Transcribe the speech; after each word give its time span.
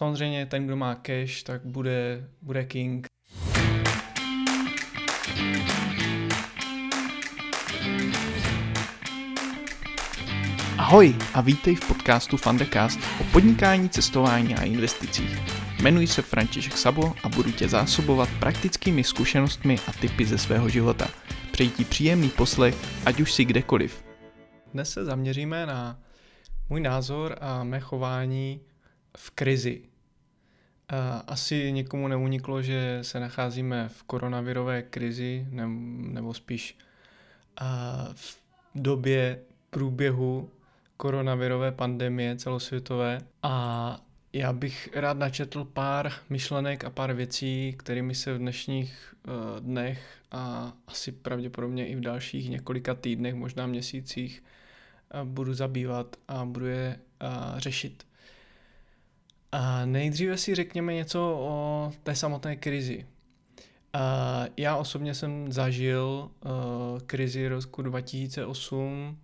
samozřejmě 0.00 0.46
ten, 0.46 0.66
kdo 0.66 0.76
má 0.76 0.94
cash, 0.94 1.42
tak 1.42 1.64
bude, 1.64 2.28
bude 2.42 2.64
king. 2.64 3.06
Ahoj 10.78 11.16
a 11.34 11.40
vítej 11.40 11.74
v 11.74 11.88
podcastu 11.88 12.36
Fundecast 12.36 13.00
o 13.20 13.24
podnikání, 13.32 13.88
cestování 13.88 14.54
a 14.54 14.64
investicích. 14.64 15.38
Jmenuji 15.80 16.06
se 16.06 16.22
František 16.22 16.76
Sabo 16.76 17.14
a 17.22 17.28
budu 17.28 17.52
tě 17.52 17.68
zásobovat 17.68 18.28
praktickými 18.40 19.04
zkušenostmi 19.04 19.76
a 19.86 19.92
typy 19.92 20.24
ze 20.24 20.38
svého 20.38 20.68
života. 20.68 21.08
Přeji 21.52 21.70
ti 21.70 21.84
příjemný 21.84 22.28
poslech, 22.28 22.74
ať 23.06 23.20
už 23.20 23.32
si 23.32 23.44
kdekoliv. 23.44 24.04
Dnes 24.74 24.90
se 24.90 25.04
zaměříme 25.04 25.66
na 25.66 26.00
můj 26.68 26.80
názor 26.80 27.36
a 27.40 27.64
mé 27.64 27.80
chování 27.80 28.60
v 29.16 29.30
krizi. 29.30 29.89
Asi 31.26 31.72
někomu 31.72 32.08
neuniklo, 32.08 32.62
že 32.62 32.98
se 33.02 33.20
nacházíme 33.20 33.88
v 33.88 34.02
koronavirové 34.02 34.82
krizi, 34.82 35.46
nebo 35.50 36.34
spíš 36.34 36.78
v 38.14 38.38
době 38.74 39.40
průběhu 39.70 40.50
koronavirové 40.96 41.72
pandemie 41.72 42.36
celosvětové 42.36 43.20
a 43.42 44.00
já 44.32 44.52
bych 44.52 44.88
rád 44.94 45.18
načetl 45.18 45.64
pár 45.64 46.12
myšlenek 46.30 46.84
a 46.84 46.90
pár 46.90 47.12
věcí, 47.12 47.74
kterými 47.78 48.14
se 48.14 48.34
v 48.34 48.38
dnešních 48.38 49.14
uh, 49.28 49.60
dnech 49.60 50.18
a 50.30 50.72
asi 50.86 51.12
pravděpodobně 51.12 51.86
i 51.86 51.96
v 51.96 52.00
dalších 52.00 52.50
několika 52.50 52.94
týdnech, 52.94 53.34
možná 53.34 53.66
měsících 53.66 54.42
budu 55.24 55.54
zabývat 55.54 56.16
a 56.28 56.44
budu 56.44 56.66
je 56.66 56.98
řešit. 57.56 58.06
A 59.52 59.84
nejdříve 59.84 60.36
si 60.36 60.54
řekněme 60.54 60.94
něco 60.94 61.20
o 61.40 61.92
té 62.02 62.14
samotné 62.14 62.56
krizi. 62.56 63.06
Uh, 63.94 64.48
já 64.56 64.76
osobně 64.76 65.14
jsem 65.14 65.52
zažil 65.52 66.30
uh, 66.44 66.50
krizi 67.06 67.48
roku 67.48 67.82
2008, 67.82 69.18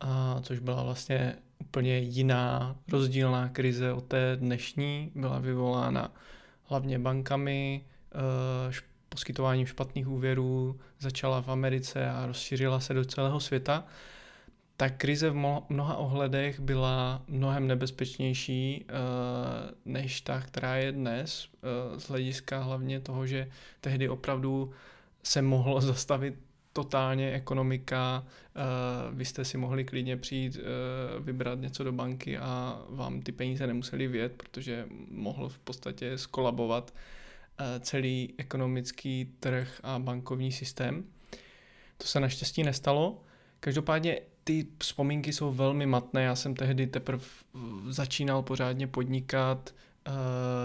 a 0.00 0.40
což 0.42 0.58
byla 0.58 0.82
vlastně 0.82 1.36
úplně 1.60 1.98
jiná 1.98 2.76
rozdílná 2.92 3.48
krize 3.48 3.92
od 3.92 4.04
té 4.04 4.36
dnešní. 4.36 5.12
Byla 5.14 5.38
vyvolána 5.38 6.12
hlavně 6.64 6.98
bankami, 6.98 7.84
uh, 8.66 8.74
poskytováním 9.08 9.66
špatných 9.66 10.08
úvěrů, 10.08 10.80
začala 10.98 11.42
v 11.42 11.48
Americe 11.48 12.10
a 12.10 12.26
rozšířila 12.26 12.80
se 12.80 12.94
do 12.94 13.04
celého 13.04 13.40
světa 13.40 13.84
ta 14.76 14.88
krize 14.88 15.30
v 15.30 15.62
mnoha 15.68 15.96
ohledech 15.96 16.60
byla 16.60 17.22
mnohem 17.28 17.66
nebezpečnější 17.66 18.84
uh, 18.84 19.92
než 19.92 20.20
ta, 20.20 20.40
která 20.40 20.76
je 20.76 20.92
dnes, 20.92 21.48
uh, 21.92 21.98
z 21.98 22.08
hlediska 22.08 22.62
hlavně 22.62 23.00
toho, 23.00 23.26
že 23.26 23.48
tehdy 23.80 24.08
opravdu 24.08 24.72
se 25.22 25.42
mohlo 25.42 25.80
zastavit 25.90 26.34
totálně 26.72 27.32
ekonomika, 27.32 28.24
uh, 28.26 29.18
vy 29.18 29.24
jste 29.24 29.44
si 29.44 29.58
mohli 29.58 29.84
klidně 29.84 30.16
přijít, 30.16 30.58
vybrat 31.20 31.60
něco 31.60 31.84
do 31.84 31.92
banky 31.92 32.38
a 32.38 32.82
vám 32.88 33.22
ty 33.22 33.32
peníze 33.32 33.66
nemuseli 33.66 34.06
vět, 34.06 34.32
protože 34.32 34.86
mohl 35.10 35.48
v 35.48 35.58
podstatě 35.58 36.18
skolabovat 36.18 36.94
celý 37.80 38.34
ekonomický 38.38 39.34
trh 39.40 39.80
a 39.82 39.98
bankovní 39.98 40.52
systém. 40.52 41.04
To 41.98 42.06
se 42.06 42.20
naštěstí 42.20 42.62
nestalo. 42.62 43.22
Každopádně 43.60 44.20
ty 44.44 44.66
vzpomínky 44.78 45.32
jsou 45.32 45.52
velmi 45.52 45.86
matné. 45.86 46.22
Já 46.22 46.34
jsem 46.34 46.54
tehdy 46.54 46.86
teprve 46.86 47.24
začínal 47.88 48.42
pořádně 48.42 48.86
podnikat. 48.86 49.74
Uh, 50.08 50.14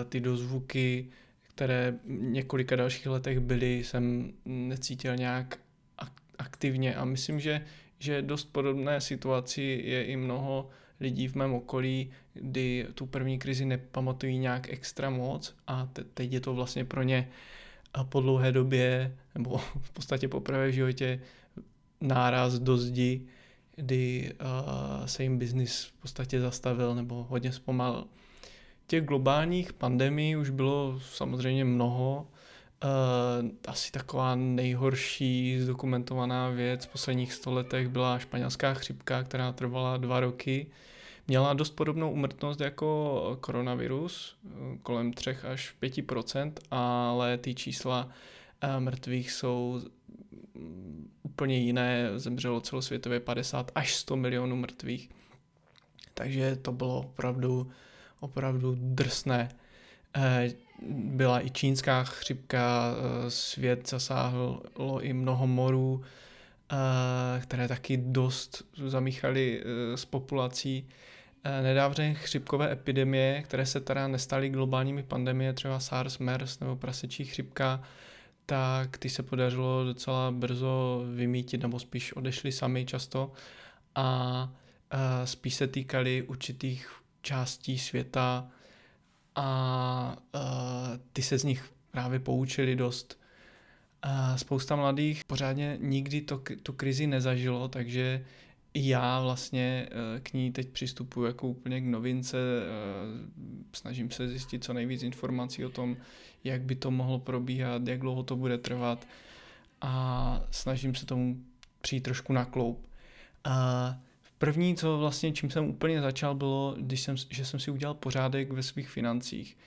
ty 0.10 0.20
dozvuky, 0.20 1.08
které 1.42 1.94
několika 2.06 2.76
dalších 2.76 3.08
letech 3.08 3.40
byly, 3.40 3.84
jsem 3.84 4.34
necítil 4.46 5.16
nějak 5.16 5.60
aktivně 6.38 6.96
a 6.96 7.06
myslím, 7.06 7.40
že, 7.40 7.62
že 8.00 8.22
dost 8.22 8.46
podobné 8.52 9.02
situaci 9.02 9.62
je 9.86 10.06
i 10.06 10.16
mnoho 10.16 10.70
lidí 11.00 11.28
v 11.28 11.36
mém 11.36 11.54
okolí, 11.54 12.12
kdy 12.34 12.88
tu 12.94 13.06
první 13.06 13.40
krizi 13.40 13.66
nepamatují 13.66 14.38
nějak 14.38 14.70
extra 14.70 15.10
moc 15.10 15.56
a 15.68 15.86
te- 15.86 16.04
teď 16.04 16.34
je 16.34 16.40
to 16.40 16.54
vlastně 16.54 16.86
pro 16.86 17.04
ně 17.04 17.30
po 18.10 18.22
dlouhé 18.22 18.52
době, 18.52 19.16
nebo 19.36 19.58
v 19.58 19.92
podstatě 19.92 20.28
poprvé 20.28 20.68
v 20.68 20.74
životě 20.74 21.20
náraz 22.02 22.60
do 22.60 22.78
zdi, 22.78 23.28
kdy 23.78 24.34
uh, 24.42 25.06
se 25.06 25.24
jim 25.24 25.38
biznis 25.38 25.84
v 25.84 26.02
podstatě 26.02 26.42
zastavil 26.42 26.96
nebo 26.96 27.26
hodně 27.30 27.52
zpomalil. 27.52 28.04
Těch 28.88 29.06
globálních 29.06 29.74
pandemí 29.74 30.36
už 30.36 30.50
bylo 30.50 31.00
samozřejmě 31.00 31.66
mnoho. 31.66 32.28
Uh, 32.84 33.50
asi 33.68 33.92
taková 33.92 34.36
nejhorší 34.36 35.60
zdokumentovaná 35.60 36.50
věc 36.50 36.86
v 36.86 36.92
posledních 36.92 37.34
stoletech 37.34 37.88
byla 37.88 38.20
španělská 38.20 38.74
chřipka, 38.74 39.24
která 39.24 39.52
trvala 39.52 39.98
dva 39.98 40.20
roky. 40.20 40.68
Měla 41.28 41.54
dost 41.54 41.70
podobnou 41.70 42.12
umrtnost 42.12 42.62
jako 42.62 43.38
koronavirus, 43.42 44.38
kolem 44.84 45.14
3 45.14 45.30
až 45.30 45.76
5% 45.82 46.52
ale 46.72 47.38
ty 47.38 47.56
čísla 47.56 48.10
mrtvých 48.80 49.32
jsou 49.32 49.82
úplně 51.24 51.58
jiné, 51.58 52.20
zemřelo 52.20 52.62
celosvětově 52.62 53.20
50 53.20 53.72
až 53.76 53.96
100 53.96 54.16
milionů 54.16 54.56
mrtvých. 54.56 55.10
Takže 56.14 56.56
to 56.56 56.72
bylo 56.72 57.00
opravdu, 57.00 57.72
opravdu 58.20 58.76
drsné. 58.80 59.50
Eh, 60.16 60.50
byla 60.90 61.46
i 61.46 61.50
čínská 61.50 62.04
chřipka, 62.04 62.94
eh, 62.96 63.32
svět 63.32 63.90
zasáhlo 63.90 64.62
i 65.02 65.14
mnoho 65.14 65.48
morů, 65.48 66.02
eh, 66.72 66.76
které 67.42 67.68
taky 67.68 67.98
dost 67.98 68.64
zamíchaly 68.88 69.64
s 69.96 70.06
populací. 70.06 70.88
Nedávné 71.62 72.14
chřipkové 72.14 72.72
epidemie, 72.72 73.42
které 73.42 73.66
se 73.66 73.82
teda 73.82 74.08
nestaly 74.08 74.50
globálními 74.50 75.04
pandemie, 75.04 75.54
třeba 75.54 75.80
SARS, 75.80 76.18
MERS 76.18 76.60
nebo 76.60 76.76
prasečí 76.76 77.26
chřipka, 77.26 77.84
tak 78.50 78.98
ty 78.98 79.10
se 79.10 79.24
podařilo 79.24 79.86
docela 79.86 80.32
brzo 80.32 81.04
vymítit, 81.16 81.62
nebo 81.62 81.80
spíš 81.80 82.14
odešli 82.14 82.52
sami 82.52 82.86
často 82.86 83.32
a 83.96 84.50
spíš 85.26 85.56
se 85.56 85.68
týkali 85.68 86.22
určitých 86.22 86.92
částí 87.22 87.80
světa 87.80 88.48
a 89.36 90.18
ty 91.14 91.22
se 91.22 91.38
z 91.38 91.44
nich 91.44 91.74
právě 91.92 92.20
poučili 92.20 92.76
dost. 92.76 93.20
Spousta 94.36 94.76
mladých 94.76 95.22
pořádně 95.28 95.78
nikdy 95.82 96.22
to, 96.22 96.42
tu 96.64 96.74
krizi 96.74 97.08
nezažilo, 97.08 97.68
takže 97.68 98.26
já 98.86 99.22
vlastně 99.22 99.90
eh, 99.92 100.20
k 100.20 100.34
ní 100.34 100.52
teď 100.52 100.70
přistupuji 100.70 101.26
jako 101.26 101.48
úplně 101.48 101.82
k 101.82 101.86
novince, 101.86 102.38
eh, 102.38 102.66
snažím 103.74 104.12
se 104.12 104.28
zjistit 104.28 104.64
co 104.64 104.74
nejvíc 104.74 105.04
informací 105.04 105.66
o 105.66 105.70
tom, 105.70 105.98
jak 106.44 106.62
by 106.62 106.76
to 106.76 106.92
mohlo 106.92 107.20
probíhat, 107.20 107.88
jak 107.88 108.00
dlouho 108.00 108.24
to 108.24 108.36
bude 108.36 108.58
trvat 108.58 109.08
a 109.82 110.44
snažím 110.52 110.96
se 110.96 111.06
tomu 111.06 111.38
přijít 111.82 112.02
trošku 112.02 112.34
na 112.34 112.46
kloup. 112.46 112.88
A 113.44 113.98
první, 114.38 114.76
co 114.76 114.98
vlastně, 114.98 115.32
čím 115.32 115.50
jsem 115.50 115.66
úplně 115.66 116.02
začal, 116.02 116.36
bylo, 116.36 116.76
když 116.80 117.02
jsem, 117.02 117.16
že 117.30 117.46
jsem 117.46 117.60
si 117.60 117.72
udělal 117.72 117.94
pořádek 117.94 118.52
ve 118.52 118.64
svých 118.64 118.90
financích. 118.90 119.58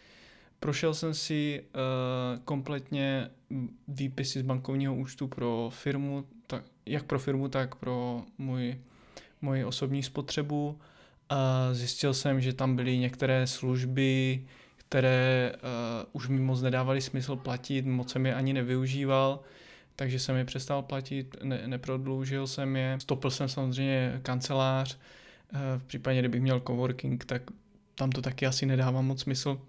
Prošel 0.61 0.95
jsem 0.95 1.15
si 1.15 1.63
uh, 1.63 2.43
kompletně 2.45 3.31
výpisy 3.89 4.39
z 4.39 4.43
bankovního 4.43 4.95
účtu 4.95 5.29
pro 5.29 5.71
firmu, 5.73 6.25
tak, 6.47 6.65
jak 6.87 7.05
pro 7.05 7.19
firmu, 7.19 7.49
tak 7.49 7.75
pro 7.75 8.23
můj 8.39 8.79
moji 9.43 9.65
osobní 9.65 10.03
spotřebu. 10.03 10.79
A 11.29 11.69
zjistil 11.73 12.15
jsem, 12.15 12.41
že 12.41 12.53
tam 12.53 12.77
byly 12.77 12.99
některé 12.99 13.47
služby, 13.47 14.45
které 14.77 15.53
uh, 15.55 16.09
už 16.13 16.29
mi 16.29 16.41
moc 16.41 16.63
nedávaly 16.63 17.01
smysl 17.01 17.37
platit, 17.37 17.87
moc 17.87 18.11
jsem 18.11 18.27
je 18.27 18.35
ani 18.35 18.53
nevyužíval, 18.53 19.41
takže 19.97 20.19
jsem 20.19 20.37
je 20.37 20.45
přestal 20.45 20.83
platit, 20.83 21.37
ne, 21.43 21.63
neprodloužil 21.67 22.47
jsem 22.47 22.77
je. 22.77 22.99
Stopil 23.01 23.31
jsem 23.31 23.49
samozřejmě 23.49 24.21
kancelář, 24.23 24.99
uh, 25.53 25.59
v 25.79 25.85
případě, 25.85 26.19
kdybych 26.19 26.43
měl 26.43 26.61
coworking, 26.61 27.25
tak 27.25 27.43
tam 27.95 28.11
to 28.11 28.23
taky 28.23 28.47
asi 28.47 28.67
nedává 28.67 29.01
moc 29.01 29.21
smysl, 29.21 29.61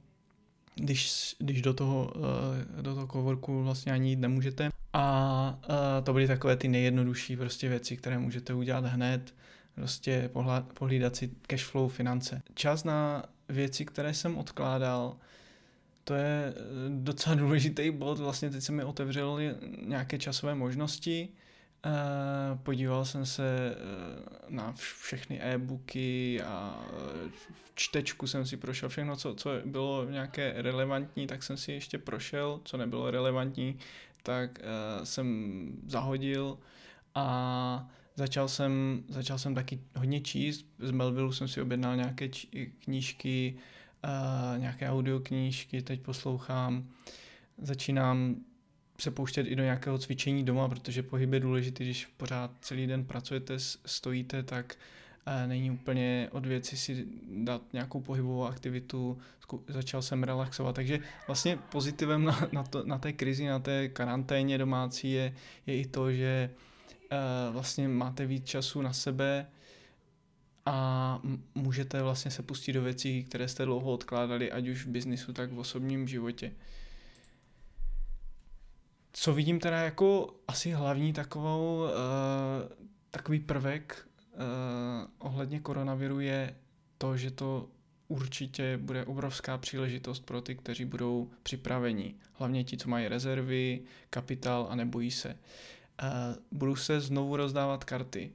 když, 0.76 1.36
když 1.40 1.62
do 1.62 1.74
toho, 1.74 2.14
uh, 2.16 2.82
do 2.82 2.96
toho 2.96 3.08
coworku 3.08 3.64
vlastně 3.64 3.92
ani 3.92 4.10
jít 4.10 4.20
nemůžete. 4.20 4.70
A 4.94 5.60
uh, 5.70 5.76
to 6.04 6.14
byly 6.14 6.28
takové 6.28 6.56
ty 6.56 6.68
nejjednodušší 6.68 7.38
prostě 7.38 7.70
věci, 7.70 7.98
které 7.98 8.20
můžete 8.20 8.54
udělat 8.54 8.86
hned 8.86 9.34
prostě 9.82 10.30
pohlídat 10.74 11.16
si 11.16 11.32
cash 11.42 11.66
flow 11.66 11.90
finance. 11.90 12.42
Čas 12.54 12.84
na 12.84 13.24
věci, 13.50 13.86
které 13.86 14.14
jsem 14.14 14.38
odkládal, 14.38 15.18
to 16.04 16.14
je 16.14 16.54
eh, 16.56 16.90
docela 16.90 17.36
důležitý 17.44 17.92
bod, 17.92 18.20
vlastně 18.20 18.50
teď 18.50 18.64
se 18.64 18.72
mi 18.72 18.84
otevřely 18.84 19.56
nějaké 19.82 20.18
časové 20.18 20.56
možnosti. 20.56 21.30
Uh, 21.86 22.60
podíval 22.60 23.06
jsem 23.06 23.26
se 23.26 23.76
uh, 23.76 24.56
na 24.56 24.74
všechny 24.74 25.42
e-booky 25.42 26.42
a 26.42 26.86
čtečku 27.76 28.28
jsem 28.28 28.46
si 28.46 28.58
prošel 28.58 28.90
všechno, 28.90 29.16
co, 29.16 29.36
co 29.36 29.50
bylo 29.66 30.06
nějaké 30.10 30.54
relevantní, 30.58 31.28
tak 31.28 31.44
jsem 31.44 31.58
si 31.58 31.72
ještě 31.72 31.98
prošel, 31.98 32.62
co 32.64 32.78
nebylo 32.78 33.12
relevantní, 33.12 33.80
tak 34.24 34.60
jsem 35.04 35.68
zahodil 35.88 36.58
a 37.16 37.90
začal 38.16 38.48
jsem, 38.48 39.04
začal 39.10 39.40
jsem 39.40 39.56
taky 39.56 39.80
hodně 39.96 40.22
číst. 40.22 40.66
Z 40.80 40.92
Melville 40.92 41.34
jsem 41.34 41.48
si 41.48 41.62
objednal 41.62 41.96
nějaké 41.96 42.30
knížky, 42.80 43.56
uh, 44.04 44.60
nějaké 44.60 44.90
audioknížky, 44.90 45.82
teď 45.82 46.02
poslouchám. 46.02 46.88
Začínám 47.58 48.36
se 49.00 49.12
pouštět 49.12 49.42
i 49.42 49.56
do 49.56 49.64
nějakého 49.64 49.98
cvičení 49.98 50.44
doma, 50.44 50.70
protože 50.70 51.04
pohyb 51.04 51.34
je 51.34 51.40
důležitý, 51.40 51.84
když 51.84 52.06
pořád 52.06 52.52
celý 52.62 52.88
den 52.88 53.06
pracujete, 53.06 53.60
stojíte, 53.86 54.44
tak 54.44 54.76
uh, 55.28 55.48
není 55.50 55.72
úplně 55.72 56.30
od 56.32 56.46
věci 56.46 56.78
si 56.78 57.06
dát 57.44 57.62
nějakou 57.74 58.02
pohybovou 58.02 58.46
aktivitu, 58.46 59.18
začal 59.68 60.02
jsem 60.02 60.24
relaxovat, 60.24 60.76
takže 60.76 61.00
vlastně 61.28 61.58
pozitivem 61.72 62.24
na, 62.24 62.48
na, 62.52 62.64
to, 62.64 62.84
na 62.86 62.98
té 62.98 63.14
krizi, 63.14 63.46
na 63.46 63.60
té 63.60 63.90
karanténě 63.90 64.58
domácí 64.58 65.12
je, 65.12 65.34
je 65.68 65.78
i 65.78 65.86
to, 65.86 66.12
že 66.12 66.50
uh, 66.54 66.71
vlastně 67.52 67.88
máte 67.88 68.26
víc 68.26 68.46
času 68.46 68.82
na 68.82 68.94
sebe 68.94 69.48
a 70.66 71.20
můžete 71.56 72.02
vlastně 72.02 72.32
se 72.32 72.44
pustit 72.44 72.74
do 72.74 72.82
věcí, 72.82 73.24
které 73.24 73.48
jste 73.48 73.66
dlouho 73.66 73.94
odkládali, 73.94 74.52
ať 74.52 74.68
už 74.68 74.86
v 74.86 74.90
biznisu, 74.90 75.34
tak 75.34 75.52
v 75.52 75.60
osobním 75.60 76.08
životě. 76.08 76.52
Co 79.14 79.34
vidím 79.34 79.60
teda 79.60 79.78
jako 79.78 80.36
asi 80.48 80.72
hlavní 80.72 81.14
takovou, 81.14 81.84
uh, 81.84 81.90
takový 83.12 83.40
prvek 83.40 84.08
uh, 84.34 84.40
ohledně 85.18 85.60
koronaviru 85.60 86.20
je 86.20 86.56
to, 86.98 87.18
že 87.18 87.32
to 87.32 87.70
určitě 88.08 88.78
bude 88.78 89.06
obrovská 89.06 89.58
příležitost 89.58 90.26
pro 90.26 90.42
ty, 90.42 90.56
kteří 90.56 90.86
budou 90.86 91.32
připraveni. 91.44 92.16
Hlavně 92.34 92.64
ti, 92.64 92.78
co 92.78 92.90
mají 92.90 93.08
rezervy, 93.08 93.82
kapitál 94.10 94.68
a 94.70 94.76
nebojí 94.76 95.12
se. 95.12 95.38
Budou 96.52 96.76
se 96.76 97.00
znovu 97.00 97.36
rozdávat 97.36 97.84
karty. 97.84 98.32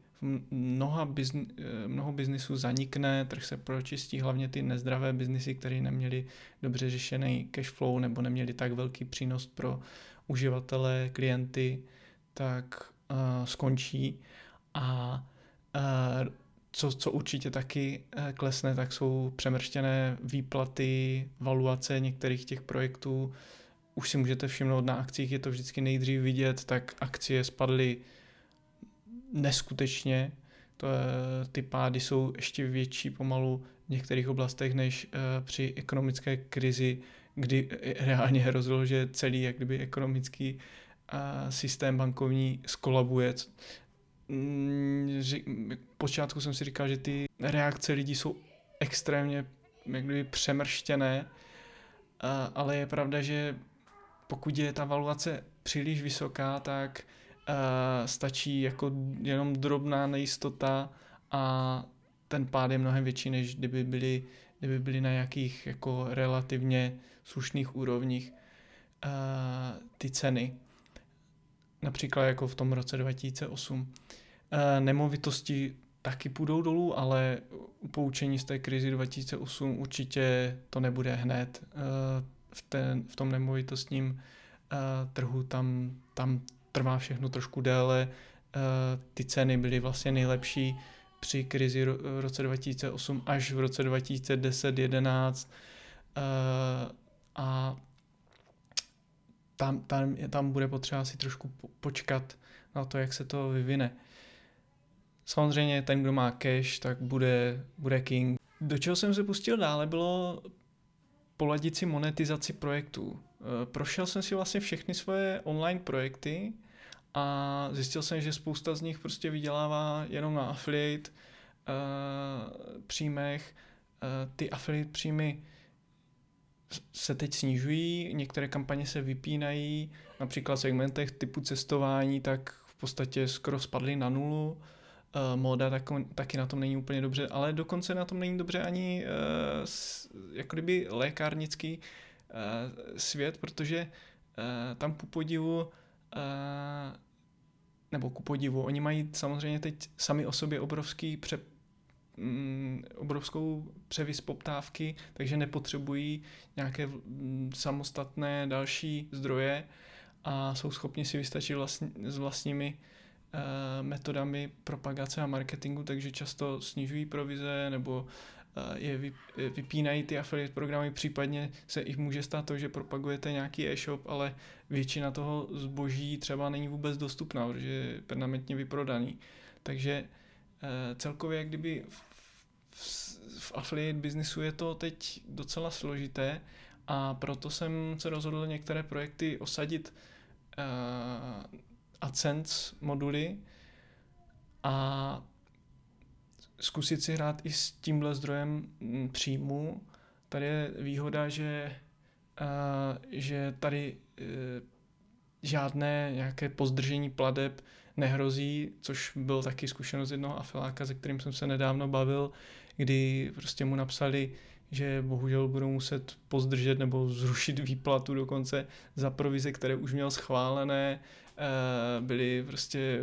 Mnoha 0.51 1.05
bizn, 1.05 1.39
mnoho 1.87 2.13
biznisů 2.13 2.57
zanikne, 2.57 3.25
trh 3.25 3.45
se 3.45 3.57
pročistí, 3.57 4.21
hlavně 4.21 4.49
ty 4.49 4.63
nezdravé 4.63 5.13
biznisy, 5.13 5.55
které 5.55 5.81
neměli 5.81 6.27
dobře 6.63 6.91
řešený 6.91 7.49
cash 7.51 7.71
flow 7.71 7.99
nebo 7.99 8.23
neměli 8.23 8.53
tak 8.55 8.73
velký 8.73 9.05
přínos 9.05 9.47
pro 9.47 9.81
uživatele, 10.27 11.11
klienty, 11.13 11.83
tak 12.35 12.93
uh, 13.11 13.45
skončí 13.45 14.21
a 14.75 15.27
uh, 15.77 16.29
co, 16.73 16.93
co 16.93 17.11
určitě 17.11 17.51
taky 17.51 18.05
klesne, 18.35 18.75
tak 18.75 18.93
jsou 18.93 19.33
přemrštěné 19.37 20.19
výplaty, 20.23 21.29
valuace 21.41 22.01
některých 22.01 22.45
těch 22.45 22.63
projektů. 22.63 23.33
Už 23.99 24.11
si 24.11 24.19
můžete 24.19 24.49
všimnout 24.49 24.85
na 24.85 24.95
akcích, 24.95 25.33
je 25.33 25.39
to 25.39 25.51
vždycky 25.51 25.81
nejdřív 25.81 26.21
vidět, 26.21 26.65
tak 26.65 26.95
akcie 27.01 27.45
spadly 27.45 27.99
neskutečně. 29.33 30.33
To, 30.77 30.87
je, 30.87 30.93
ty 31.53 31.63
pády 31.63 32.01
jsou 32.01 32.33
ještě 32.37 32.67
větší 32.67 33.11
pomalu 33.11 33.65
v 33.87 33.89
některých 33.89 34.29
oblastech 34.29 34.75
než 34.75 35.07
uh, 35.07 35.45
při 35.45 35.73
ekonomické 35.77 36.37
krizi 36.37 36.99
kdy 37.37 37.69
reálně 38.01 38.41
hrozilo, 38.41 38.87
že 38.87 39.09
celý 39.13 39.43
jak 39.43 39.57
kdyby 39.57 39.79
ekonomický 39.79 40.59
a 41.09 41.51
systém 41.51 41.97
bankovní 41.97 42.61
skolabuje. 42.67 43.35
Mm, 44.29 45.23
počátku 45.99 46.41
jsem 46.41 46.55
si 46.55 46.65
říkal, 46.65 46.89
že 46.89 46.97
ty 46.97 47.27
reakce 47.41 47.93
lidí 47.93 48.15
jsou 48.15 48.37
extrémně 48.81 49.47
jak 49.87 50.05
kdyby 50.05 50.25
přemrštěné, 50.25 51.27
ale 52.55 52.77
je 52.77 52.87
pravda, 52.87 53.23
že 53.23 53.57
pokud 54.27 54.59
je 54.59 54.73
ta 54.73 54.85
valuace 54.85 55.45
příliš 55.63 56.03
vysoká, 56.03 56.61
tak 56.61 57.03
stačí 58.07 58.61
jako 58.61 58.93
jenom 59.23 59.53
drobná 59.53 60.07
nejistota 60.07 60.91
a 61.31 61.85
ten 62.29 62.47
pád 62.47 62.71
je 62.71 62.79
mnohem 62.79 63.05
větší, 63.05 63.31
než 63.31 63.57
kdyby 63.57 63.85
byly, 63.85 64.25
kdyby 64.59 64.79
byly 64.79 65.01
na 65.01 65.11
nějakých 65.11 65.67
jako 65.67 66.07
relativně 66.11 66.99
slušných 67.25 67.77
úrovních 67.77 68.33
uh, 69.05 69.11
ty 69.99 70.11
ceny. 70.11 70.55
Například 71.83 72.25
jako 72.25 72.49
v 72.49 72.55
tom 72.55 72.73
roce 72.73 72.97
2008. 72.97 73.81
Uh, 73.81 73.87
eh, 74.51 74.81
nemovitosti 74.81 75.77
taky 76.03 76.29
půjdou 76.29 76.63
dolů, 76.63 76.99
ale 76.99 77.39
poučení 77.91 78.39
z 78.39 78.45
té 78.45 78.59
krizi 78.59 78.91
2008 78.91 79.79
určitě 79.79 80.59
to 80.71 80.81
nebude 80.81 81.15
hned. 81.15 81.65
Uh, 81.75 82.36
v, 82.57 82.63
ten, 82.63 83.05
v 83.09 83.17
tom 83.17 83.33
nemovitostním 83.33 84.23
uh, 84.73 84.79
trhu 85.13 85.43
tam, 85.43 85.97
tam 86.15 86.41
trvá 86.73 86.99
všechno 86.99 87.29
trošku 87.29 87.61
déle. 87.61 88.09
Uh, 88.09 88.63
ty 89.15 89.25
ceny 89.25 89.57
byly 89.57 89.81
vlastně 89.81 90.13
nejlepší 90.13 90.77
při 91.21 91.45
krizi 91.45 91.85
v 91.85 92.21
roce 92.21 92.43
2008 92.43 93.23
až 93.27 93.53
v 93.53 93.61
roce 93.61 93.83
2010-11. 93.83 95.49
Uh, 96.17 96.93
a 97.35 97.77
tam, 99.57 99.81
tam, 99.81 100.17
tam 100.31 100.53
bude 100.53 100.69
potřeba 100.69 101.05
si 101.05 101.17
trošku 101.17 101.53
počkat 101.81 102.37
na 102.75 102.85
to, 102.85 102.99
jak 102.99 103.13
se 103.13 103.25
to 103.25 103.49
vyvine. 103.49 103.93
Samozřejmě 105.25 105.83
ten, 105.83 106.03
kdo 106.03 106.13
má 106.13 106.31
cash, 106.31 106.79
tak 106.79 107.03
bude, 107.03 107.65
bude 107.79 108.01
king. 108.01 108.41
Do 108.61 108.79
čeho 108.79 108.97
jsem 108.97 109.15
se 109.15 109.25
pustil 109.25 109.57
dále, 109.57 109.87
bylo 109.87 110.43
poladit 111.37 111.77
si 111.77 111.87
monetizaci 111.87 112.53
projektů. 112.53 113.21
E, 113.63 113.67
prošel 113.67 114.07
jsem 114.07 114.23
si 114.23 114.35
vlastně 114.35 114.61
všechny 114.61 114.95
svoje 114.95 115.41
online 115.45 115.81
projekty 115.81 116.53
a 117.15 117.69
zjistil 117.73 118.03
jsem, 118.03 118.21
že 118.21 118.33
spousta 118.33 118.75
z 118.75 118.81
nich 118.81 118.99
prostě 118.99 119.31
vydělává 119.31 120.05
jenom 120.09 120.35
na 120.35 120.43
affiliate 120.43 121.11
uh, 121.11 122.83
příjmech. 122.87 123.55
Uh, 124.03 124.33
ty 124.37 124.51
affiliate 124.51 124.91
příjmy 124.91 125.43
se 126.93 127.15
teď 127.15 127.35
snižují, 127.35 128.15
některé 128.15 128.49
kampaně 128.49 128.87
se 128.87 129.01
vypínají, 129.01 129.93
například 130.21 130.55
v 130.57 130.61
segmentech 130.61 131.11
typu 131.11 131.41
cestování, 131.41 132.21
tak 132.21 132.51
v 132.67 132.75
podstatě 132.75 133.29
skoro 133.29 133.61
spadly 133.61 133.97
na 133.97 134.09
nulu. 134.09 134.59
Uh, 135.17 135.41
móda 135.41 135.71
tak, 135.71 135.91
taky 136.15 136.37
na 136.37 136.47
tom 136.47 136.61
není 136.61 136.77
úplně 136.77 137.01
dobře, 137.01 137.29
ale 137.29 137.53
dokonce 137.53 137.95
na 137.95 138.05
tom 138.05 138.21
není 138.21 138.39
dobře 138.39 138.63
ani 138.63 139.05
uh, 139.05 140.33
jako 140.33 140.57
kdyby 140.57 140.87
lékárnický 140.91 141.79
uh, 141.79 142.97
svět, 142.97 143.39
protože 143.39 143.83
uh, 144.39 144.77
tam 144.79 144.95
ku 144.95 145.07
podivu 145.07 145.61
uh, 145.63 145.71
nebo 147.93 148.11
ku 148.11 148.23
podivu, 148.23 148.63
oni 148.63 148.81
mají 148.81 149.09
samozřejmě 149.13 149.61
teď 149.61 149.91
sami 149.97 150.27
o 150.27 150.33
sobě 150.33 150.61
obrovský 150.61 151.17
pře, 151.17 151.41
mm, 152.17 152.85
obrovskou 152.95 153.73
převis 153.89 154.21
poptávky, 154.21 154.95
takže 155.13 155.37
nepotřebují 155.37 156.23
nějaké 156.57 156.87
mm, 156.87 157.51
samostatné 157.55 158.47
další 158.47 159.09
zdroje 159.13 159.65
a 160.25 160.55
jsou 160.55 160.71
schopni 160.71 161.05
si 161.05 161.19
vystačit 161.19 161.57
vlastní, 161.57 161.93
s 162.05 162.19
vlastními 162.19 162.75
uh, 162.79 162.96
metodami 163.83 164.51
propagace 164.65 165.23
a 165.23 165.27
marketingu, 165.27 165.83
takže 165.83 166.13
často 166.13 166.61
snižují 166.61 167.07
provize 167.07 167.71
nebo 167.71 168.07
uh, 168.57 168.63
je 168.75 168.99
vy, 168.99 169.13
vypínají 169.37 170.03
ty 170.03 170.19
affiliate 170.19 170.55
programy, 170.55 170.91
případně 170.91 171.51
se 171.67 171.83
jich 171.83 171.97
může 171.97 172.23
stát 172.23 172.47
to, 172.47 172.57
že 172.59 172.69
propagujete 172.69 173.33
nějaký 173.33 173.69
e-shop, 173.69 174.07
ale 174.07 174.35
většina 174.71 175.11
toho 175.11 175.49
zboží 175.51 176.19
třeba 176.19 176.49
není 176.49 176.69
vůbec 176.69 176.99
dostupná, 176.99 177.49
protože 177.49 177.69
je 177.69 178.01
permanentně 178.01 178.57
vyprodaný. 178.57 179.19
Takže 179.63 180.05
uh, 180.63 180.69
celkově, 180.97 181.39
jak 181.39 181.49
kdyby 181.49 181.85
v 183.39 183.53
affiliate 183.55 183.99
biznisu 183.99 184.43
je 184.43 184.53
to 184.53 184.75
teď 184.75 185.21
docela 185.29 185.71
složité 185.71 186.41
a 186.87 187.15
proto 187.15 187.51
jsem 187.51 187.97
se 187.99 188.11
rozhodl 188.11 188.47
některé 188.47 188.83
projekty 188.83 189.39
osadit 189.39 189.93
AdSense 192.01 192.77
moduly 192.81 193.39
a 194.63 195.23
zkusit 196.61 197.03
si 197.03 197.15
hrát 197.15 197.47
i 197.47 197.53
s 197.53 197.73
tímhle 197.73 198.15
zdrojem 198.15 198.69
mm, 198.81 199.09
příjmu. 199.09 199.83
Tady 200.29 200.47
je 200.47 200.71
výhoda, 200.79 201.29
že, 201.29 201.77
uh, 202.41 202.99
že 203.11 203.55
tady 203.61 203.97
uh, 204.21 204.27
žádné 205.43 206.11
nějaké 206.15 206.49
pozdržení 206.49 207.11
pladeb 207.11 207.65
nehrozí, 207.97 208.71
což 208.81 209.13
byl 209.17 209.43
taky 209.43 209.69
zkušenost 209.69 210.11
jednoho 210.11 210.39
afiláka, 210.39 210.87
se 210.87 210.95
kterým 210.95 211.21
jsem 211.21 211.33
se 211.33 211.47
nedávno 211.47 211.89
bavil, 211.89 212.31
kdy 212.77 213.33
prostě 213.35 213.65
mu 213.65 213.77
napsali, 213.77 214.33
že 214.71 215.03
bohužel 215.07 215.49
budou 215.49 215.71
muset 215.71 216.17
pozdržet 216.29 216.79
nebo 216.79 217.11
zrušit 217.11 217.59
výplatu 217.59 218.15
dokonce 218.15 218.67
za 218.97 219.11
provize, 219.11 219.53
které 219.53 219.77
už 219.77 219.93
měl 219.93 220.11
schválené 220.11 221.01
byly 222.01 222.45
prostě 222.47 223.01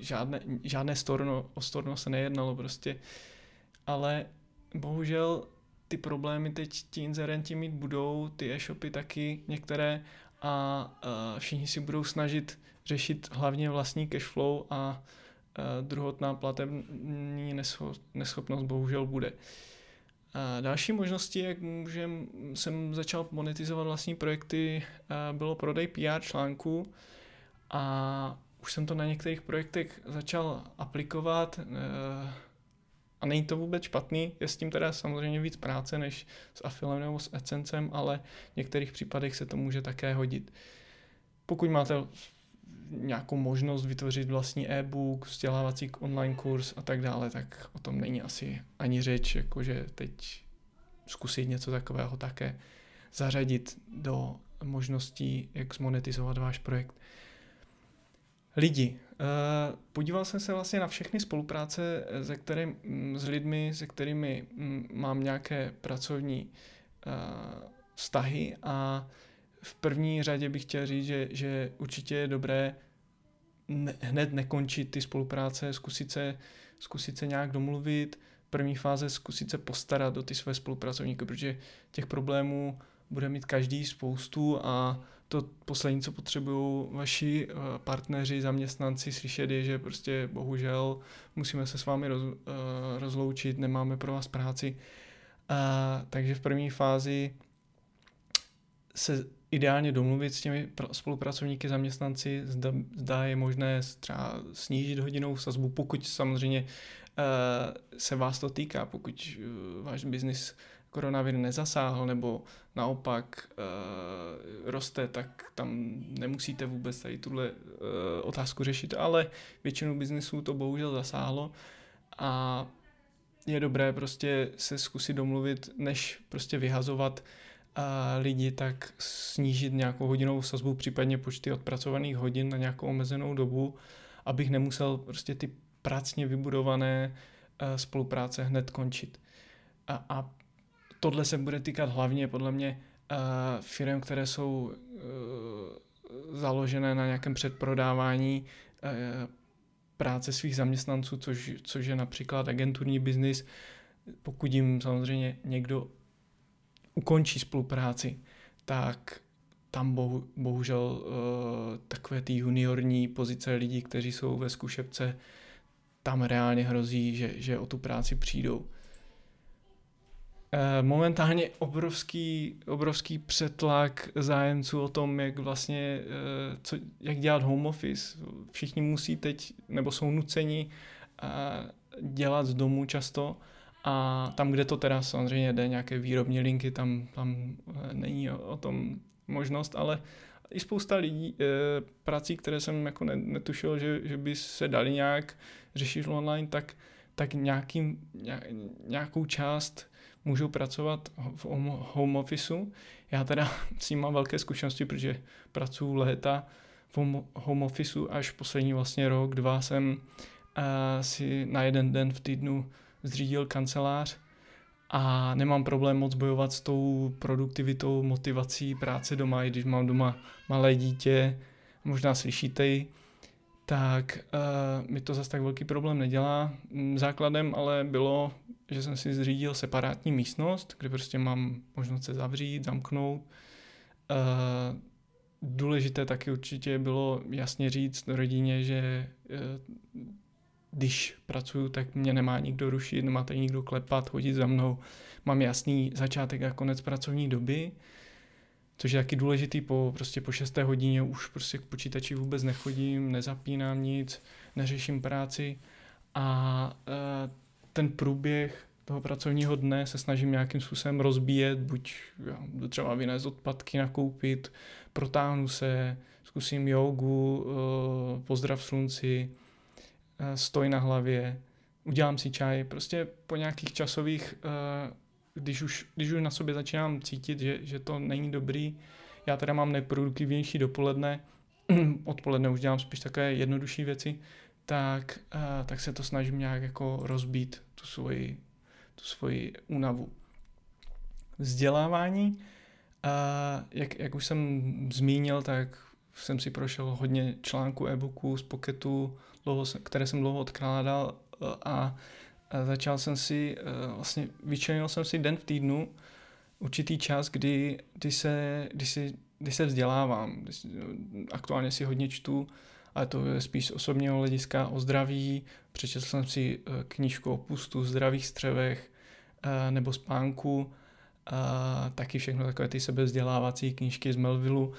žádné, 0.00 0.40
žádné 0.64 0.96
storno, 0.96 1.50
o 1.54 1.60
storno 1.60 1.96
se 1.96 2.10
nejednalo 2.10 2.56
prostě, 2.56 2.96
ale 3.86 4.26
bohužel 4.74 5.46
ty 5.88 5.96
problémy 5.96 6.50
teď 6.50 6.84
ti 6.90 7.02
inzerenti 7.02 7.54
mít 7.54 7.72
budou, 7.72 8.30
ty 8.36 8.52
e-shopy 8.52 8.90
taky 8.90 9.40
některé 9.48 10.04
a 10.42 10.84
uh, 11.04 11.38
všichni 11.38 11.66
si 11.66 11.80
budou 11.80 12.04
snažit 12.04 12.58
řešit 12.86 13.28
hlavně 13.32 13.70
vlastní 13.70 14.08
cashflow 14.08 14.64
a 14.70 15.02
uh, 15.58 15.86
druhotná 15.86 16.34
platební 16.34 17.54
neschopnost 18.14 18.62
bohužel 18.62 19.06
bude. 19.06 19.30
Uh, 19.32 19.36
další 20.60 20.92
možností, 20.92 21.38
jak 21.38 21.60
můžem, 21.60 22.28
jsem 22.54 22.94
začal 22.94 23.28
monetizovat 23.30 23.86
vlastní 23.86 24.14
projekty, 24.14 24.82
bylo 25.32 25.54
prodej 25.54 25.86
PR 25.86 26.20
článků 26.20 26.92
a 27.70 28.38
už 28.62 28.72
jsem 28.72 28.86
to 28.86 28.94
na 28.94 29.04
některých 29.04 29.42
projektech 29.42 30.00
začal 30.04 30.62
aplikovat. 30.78 31.58
Uh, 31.58 32.30
a 33.20 33.26
není 33.26 33.44
to 33.44 33.56
vůbec 33.56 33.82
špatný, 33.82 34.32
je 34.40 34.48
s 34.48 34.56
tím 34.56 34.70
teda 34.70 34.92
samozřejmě 34.92 35.40
víc 35.40 35.56
práce 35.56 35.98
než 35.98 36.26
s 36.54 36.64
Affilem 36.64 37.00
nebo 37.00 37.18
s 37.18 37.30
AdSensem, 37.32 37.90
ale 37.92 38.20
v 38.52 38.56
některých 38.56 38.92
případech 38.92 39.36
se 39.36 39.46
to 39.46 39.56
může 39.56 39.82
také 39.82 40.14
hodit. 40.14 40.52
Pokud 41.46 41.70
máte 41.70 41.94
nějakou 42.90 43.36
možnost 43.36 43.86
vytvořit 43.86 44.30
vlastní 44.30 44.70
e-book, 44.70 45.26
vzdělávací 45.26 45.90
online 45.90 46.34
kurz 46.34 46.74
a 46.76 46.82
tak 46.82 47.00
dále, 47.00 47.30
tak 47.30 47.70
o 47.72 47.78
tom 47.78 48.00
není 48.00 48.22
asi 48.22 48.62
ani 48.78 49.02
řeč, 49.02 49.34
jakože 49.34 49.86
teď 49.94 50.44
zkusit 51.06 51.48
něco 51.48 51.70
takového 51.70 52.16
také 52.16 52.58
zařadit 53.12 53.80
do 53.96 54.36
možností, 54.64 55.48
jak 55.54 55.74
zmonetizovat 55.74 56.38
váš 56.38 56.58
projekt. 56.58 56.94
Lidi. 58.56 58.96
Uh, 59.20 59.78
podíval 59.92 60.24
jsem 60.24 60.40
se 60.40 60.52
vlastně 60.52 60.80
na 60.80 60.86
všechny 60.86 61.20
spolupráce 61.20 62.06
se 62.22 62.36
kterým, 62.36 62.76
mm, 62.84 63.18
s 63.18 63.28
lidmi, 63.28 63.70
se 63.74 63.86
kterými 63.86 64.46
mm, 64.54 64.88
mám 64.92 65.22
nějaké 65.22 65.74
pracovní 65.80 66.50
uh, 67.06 67.12
vztahy 67.94 68.56
a 68.62 69.06
v 69.62 69.74
první 69.74 70.22
řadě 70.22 70.48
bych 70.48 70.62
chtěl 70.62 70.86
říct, 70.86 71.06
že, 71.06 71.28
že 71.30 71.72
určitě 71.78 72.14
je 72.14 72.28
dobré 72.28 72.74
ne, 73.68 73.94
hned 74.00 74.32
nekončit 74.32 74.90
ty 74.90 75.00
spolupráce, 75.00 75.72
zkusit 75.72 76.10
se, 76.10 76.38
zkusit 76.78 77.18
se 77.18 77.26
nějak 77.26 77.52
domluvit, 77.52 78.18
první 78.50 78.74
fáze 78.76 79.10
zkusit 79.10 79.50
se 79.50 79.58
postarat 79.58 80.16
o 80.16 80.22
ty 80.22 80.34
své 80.34 80.54
spolupracovníky, 80.54 81.24
protože 81.24 81.58
těch 81.90 82.06
problémů 82.06 82.78
bude 83.10 83.28
mít 83.28 83.44
každý 83.44 83.84
spoustu 83.84 84.60
a 84.66 85.04
to 85.28 85.48
poslední, 85.64 86.02
co 86.02 86.12
potřebují 86.12 86.88
vaši 86.90 87.48
eh, 87.50 87.54
partneři, 87.78 88.40
zaměstnanci 88.40 89.12
slyšet 89.12 89.50
je, 89.50 89.62
že 89.62 89.78
prostě 89.78 90.28
bohužel 90.32 90.98
musíme 91.36 91.66
se 91.66 91.78
s 91.78 91.86
vámi 91.86 92.08
roz, 92.08 92.22
eh, 92.22 93.00
rozloučit, 93.00 93.58
nemáme 93.58 93.96
pro 93.96 94.12
vás 94.12 94.28
práci. 94.28 94.76
A, 95.48 96.06
takže 96.10 96.34
v 96.34 96.40
první 96.40 96.70
fázi 96.70 97.34
se 98.94 99.26
ideálně 99.50 99.92
domluvit 99.92 100.34
s 100.34 100.40
těmi 100.40 100.68
spolupracovníky, 100.92 101.68
zaměstnanci, 101.68 102.42
zda, 102.44 102.72
zda 102.96 103.24
je 103.24 103.36
možné 103.36 103.80
třeba 104.00 104.42
snížit 104.52 104.98
hodinovou 104.98 105.36
sazbu, 105.36 105.68
pokud 105.68 106.06
samozřejmě 106.06 106.66
se 107.98 108.16
vás 108.16 108.38
to 108.38 108.50
týká, 108.50 108.86
pokud 108.86 109.38
váš 109.82 110.04
biznis 110.04 110.56
koronavir 110.94 111.34
nezasáhl 111.34 112.06
nebo 112.06 112.42
naopak 112.76 113.48
uh, 113.58 114.70
roste, 114.70 115.08
tak 115.08 115.44
tam 115.54 115.94
nemusíte 116.18 116.66
vůbec 116.66 117.00
tady 117.00 117.18
tuhle 117.18 117.50
uh, 117.50 117.56
otázku 118.22 118.64
řešit, 118.64 118.94
ale 118.94 119.26
většinu 119.64 119.98
biznisů 119.98 120.42
to 120.42 120.54
bohužel 120.54 120.92
zasáhlo 120.92 121.52
a 122.18 122.66
je 123.46 123.60
dobré 123.60 123.92
prostě 123.92 124.50
se 124.56 124.78
zkusit 124.78 125.12
domluvit, 125.12 125.70
než 125.78 126.20
prostě 126.28 126.58
vyhazovat 126.58 127.24
uh, 127.78 127.84
lidi, 128.22 128.52
tak 128.52 128.94
snížit 128.98 129.72
nějakou 129.72 130.06
hodinovou 130.06 130.42
sazbu, 130.42 130.74
případně 130.74 131.18
počty 131.18 131.52
odpracovaných 131.52 132.16
hodin 132.16 132.48
na 132.48 132.56
nějakou 132.56 132.86
omezenou 132.86 133.34
dobu, 133.34 133.74
abych 134.24 134.50
nemusel 134.50 134.96
prostě 134.98 135.34
ty 135.34 135.50
pracně 135.82 136.26
vybudované 136.26 137.14
spolupráce 137.76 138.44
hned 138.44 138.70
končit. 138.70 139.20
A, 139.88 140.04
a 140.08 140.30
tohle 141.04 141.24
se 141.24 141.38
bude 141.38 141.60
týkat 141.60 141.88
hlavně 141.88 142.28
podle 142.28 142.52
mě 142.52 142.80
uh, 143.10 143.16
firm, 143.60 144.00
které 144.00 144.26
jsou 144.26 144.72
uh, 144.72 146.38
založené 146.38 146.94
na 146.94 147.06
nějakém 147.06 147.34
předprodávání 147.34 148.44
uh, 148.44 148.90
práce 149.96 150.32
svých 150.32 150.56
zaměstnanců, 150.56 151.16
což, 151.16 151.52
což 151.62 151.86
je 151.86 151.96
například 151.96 152.48
agenturní 152.48 152.98
biznis. 152.98 153.46
Pokud 154.22 154.52
jim 154.52 154.80
samozřejmě 154.80 155.36
někdo 155.44 155.88
ukončí 156.94 157.38
spolupráci, 157.38 158.18
tak 158.64 159.20
tam 159.70 159.94
bohu, 159.94 160.28
bohužel 160.36 160.80
uh, 160.80 161.12
takové 161.88 162.22
ty 162.22 162.32
juniorní 162.32 163.08
pozice 163.08 163.54
lidí, 163.54 163.82
kteří 163.82 164.12
jsou 164.12 164.38
ve 164.38 164.50
zkušebce, 164.50 165.18
tam 166.02 166.22
reálně 166.22 166.62
hrozí, 166.62 167.16
že, 167.16 167.32
že 167.36 167.58
o 167.58 167.66
tu 167.66 167.78
práci 167.78 168.16
přijdou. 168.16 168.66
Eh, 170.56 170.82
momentálně 170.82 171.50
obrovský, 171.58 172.56
obrovský 172.66 173.18
přetlak 173.18 174.08
zájemců 174.14 174.80
o 174.80 174.88
tom, 174.88 175.20
jak 175.20 175.38
vlastně, 175.38 176.00
eh, 176.00 176.58
co, 176.62 176.76
jak 177.00 177.18
dělat 177.18 177.42
home 177.42 177.66
office. 177.66 178.18
Všichni 178.50 178.82
musí 178.82 179.16
teď, 179.16 179.52
nebo 179.68 179.90
jsou 179.90 180.10
nuceni 180.10 180.70
eh, 181.22 181.26
dělat 182.02 182.46
z 182.46 182.54
domu 182.54 182.84
často 182.84 183.36
a 183.84 184.32
tam, 184.36 184.50
kde 184.50 184.64
to 184.64 184.76
teda 184.76 185.02
samozřejmě 185.02 185.52
jde, 185.52 185.68
nějaké 185.68 185.98
výrobní 185.98 186.40
linky, 186.40 186.70
tam, 186.70 187.08
tam 187.14 187.56
není 187.92 188.30
o, 188.30 188.38
o 188.38 188.56
tom 188.56 188.96
možnost, 189.28 189.74
ale 189.76 190.00
i 190.50 190.60
spousta 190.60 190.96
lidí, 190.96 191.36
prací, 192.04 192.36
které 192.36 192.60
jsem 192.60 192.86
jako 192.86 193.04
netušil, 193.04 193.78
že, 193.78 194.00
že 194.04 194.16
by 194.16 194.34
se 194.34 194.68
dali 194.68 194.92
nějak 194.92 195.36
řešit 195.74 196.08
online, 196.08 196.48
tak, 196.48 196.74
tak 197.14 197.34
nějakým, 197.34 197.98
nějakou 198.86 199.24
část 199.24 199.93
můžou 200.24 200.48
pracovat 200.48 201.08
v 201.36 201.44
home 201.94 202.16
officeu. 202.16 202.72
Já 203.10 203.24
teda 203.24 203.52
s 203.78 203.90
ním 203.90 204.00
mám 204.00 204.14
velké 204.14 204.38
zkušenosti, 204.38 204.84
protože 204.84 205.20
pracuji 205.52 205.94
léta 205.94 206.46
v 206.88 207.22
home 207.34 207.62
officeu 207.62 208.08
až 208.10 208.30
poslední 208.30 208.72
vlastně 208.72 209.08
rok, 209.08 209.34
dva 209.34 209.60
jsem 209.60 209.96
uh, 210.58 210.64
si 211.00 211.46
na 211.46 211.62
jeden 211.62 211.92
den 211.92 212.12
v 212.12 212.20
týdnu 212.20 212.70
zřídil 213.02 213.46
kancelář 213.46 214.16
a 214.90 215.34
nemám 215.34 215.64
problém 215.64 215.96
moc 215.96 216.14
bojovat 216.14 216.52
s 216.52 216.60
tou 216.60 217.14
produktivitou, 217.18 218.02
motivací 218.02 218.74
práce 218.74 219.16
doma, 219.16 219.44
i 219.44 219.50
když 219.50 219.64
mám 219.64 219.86
doma 219.86 220.16
malé 220.48 220.74
dítě, 220.74 221.38
možná 221.84 222.14
slyšíte 222.14 222.66
ji, 222.66 222.90
tak 223.66 224.18
uh, 224.34 224.90
mi 224.90 225.00
to 225.00 225.14
zase 225.14 225.30
tak 225.30 225.42
velký 225.42 225.64
problém 225.64 225.98
nedělá. 225.98 226.54
Základem 226.96 227.54
ale 227.54 227.84
bylo 227.84 228.32
že 228.70 228.82
jsem 228.82 228.96
si 228.96 229.14
zřídil 229.14 229.54
separátní 229.54 230.12
místnost, 230.12 230.76
kde 230.78 230.88
prostě 230.88 231.18
mám 231.18 231.62
možnost 231.76 232.04
se 232.04 232.14
zavřít, 232.14 232.64
zamknout. 232.64 233.20
Uh, 233.20 234.76
důležité 235.42 236.04
taky 236.04 236.30
určitě 236.30 236.78
bylo 236.78 237.22
jasně 237.30 237.70
říct 237.70 238.08
rodině, 238.08 238.64
že 238.64 239.08
uh, 239.30 239.74
když 240.70 241.14
pracuju, 241.26 241.68
tak 241.68 241.94
mě 241.94 242.12
nemá 242.12 242.38
nikdo 242.38 242.70
rušit, 242.70 243.02
nemá 243.02 243.24
tady 243.24 243.40
nikdo 243.40 243.62
klepat, 243.62 244.10
chodit 244.10 244.34
za 244.34 244.46
mnou. 244.46 244.78
Mám 245.24 245.42
jasný 245.42 245.92
začátek 245.94 246.42
a 246.42 246.50
konec 246.50 246.80
pracovní 246.80 247.28
doby, 247.28 247.72
což 248.76 248.92
je 248.92 249.02
taky 249.02 249.16
důležitý, 249.16 249.60
po, 249.60 249.92
prostě 249.96 250.20
po 250.20 250.32
šesté 250.32 250.64
hodině 250.64 251.02
už 251.02 251.26
prostě 251.26 251.58
k 251.58 251.62
počítači 251.62 252.14
vůbec 252.14 252.42
nechodím, 252.42 253.12
nezapínám 253.12 253.82
nic, 253.82 254.22
neřeším 254.56 255.02
práci. 255.02 255.58
A 256.14 256.76
uh, 257.26 257.30
ten 257.72 257.88
průběh 257.88 258.66
toho 258.84 259.00
pracovního 259.00 259.56
dne 259.56 259.86
se 259.86 259.98
snažím 259.98 260.30
nějakým 260.30 260.60
způsobem 260.60 261.00
rozbíjet, 261.00 261.58
buď 261.58 261.94
já, 262.26 262.38
třeba 262.68 262.94
vynést 262.94 263.26
odpadky, 263.26 263.78
nakoupit, 263.78 264.52
protáhnu 264.92 265.48
se, 265.48 265.96
zkusím 266.24 266.68
jogu, 266.68 267.46
eh, 267.46 268.22
pozdrav 268.22 268.62
slunci, 268.62 269.30
eh, 270.18 270.36
stoj 270.36 270.68
na 270.68 270.78
hlavě, 270.78 271.40
udělám 271.84 272.18
si 272.18 272.30
čaj, 272.30 272.64
prostě 272.64 273.08
po 273.26 273.36
nějakých 273.36 273.72
časových, 273.72 274.34
eh, 274.44 274.92
když 275.34 275.62
už, 275.62 275.86
když 275.94 276.12
už 276.12 276.22
na 276.22 276.30
sobě 276.30 276.54
začínám 276.54 277.00
cítit, 277.00 277.40
že, 277.40 277.58
že 277.62 277.78
to 277.78 277.98
není 277.98 278.30
dobrý, 278.30 278.78
já 279.26 279.36
teda 279.36 279.52
mám 279.52 279.72
nejproduktivnější 279.72 280.58
dopoledne, 280.58 281.20
odpoledne 282.04 282.48
už 282.48 282.60
dělám 282.60 282.78
spíš 282.78 283.00
takové 283.00 283.32
jednodušší 283.32 283.84
věci, 283.84 284.18
tak, 284.66 285.18
tak 285.66 285.80
se 285.80 285.92
to 285.92 286.02
snažím 286.02 286.38
nějak 286.38 286.62
jako 286.62 287.00
rozbít, 287.02 287.62
tu 287.74 287.86
svoji, 287.86 288.40
tu 288.94 289.04
svoji 289.04 289.52
únavu. 289.66 290.12
Vzdělávání, 291.38 292.38
jak, 293.70 293.98
jak 293.98 294.14
už 294.14 294.26
jsem 294.26 294.62
zmínil, 294.92 295.42
tak 295.42 295.78
jsem 296.14 296.38
si 296.38 296.50
prošel 296.50 296.96
hodně 296.96 297.34
článků, 297.42 297.86
e-booků 297.86 298.36
z 298.36 298.42
Pocketu, 298.42 299.18
dlouho, 299.44 299.64
které 299.82 300.06
jsem 300.06 300.20
dlouho 300.20 300.38
odkládal 300.38 301.14
a 301.64 301.96
začal 302.64 302.98
jsem 302.98 303.16
si, 303.16 303.56
vlastně 303.96 304.28
vyčlenil 304.44 304.88
jsem 304.88 305.04
si 305.04 305.18
den 305.18 305.36
v 305.36 305.44
týdnu 305.44 305.88
určitý 306.58 306.98
čas, 306.98 307.30
kdy, 307.30 307.78
kdy, 307.94 308.12
se, 308.12 308.68
kdy, 308.72 308.86
si, 308.86 309.14
kdy 309.38 309.52
se 309.52 309.66
vzdělávám. 309.66 310.44
Aktuálně 311.32 311.70
si 311.70 311.84
hodně 311.84 312.08
čtu, 312.08 312.46
ale 312.94 313.06
to 313.06 313.26
je 313.26 313.40
spíš 313.40 313.66
z 313.66 313.70
osobního 313.70 314.18
hlediska 314.18 314.68
o 314.68 314.80
zdraví. 314.80 315.42
Přečetl 315.72 316.06
jsem 316.06 316.26
si 316.26 316.60
knížku 316.88 317.32
o 317.32 317.36
pustu, 317.36 317.84
zdravých 317.84 318.26
střevech 318.26 318.90
nebo 319.70 319.92
spánku 319.92 320.72
a 321.26 321.90
taky 321.94 322.18
všechno 322.18 322.44
takové 322.44 322.68
ty 322.68 322.80
sebevzdělávací 322.80 323.74
knížky 323.74 324.12
z 324.12 324.16
Melvillu. 324.16 324.72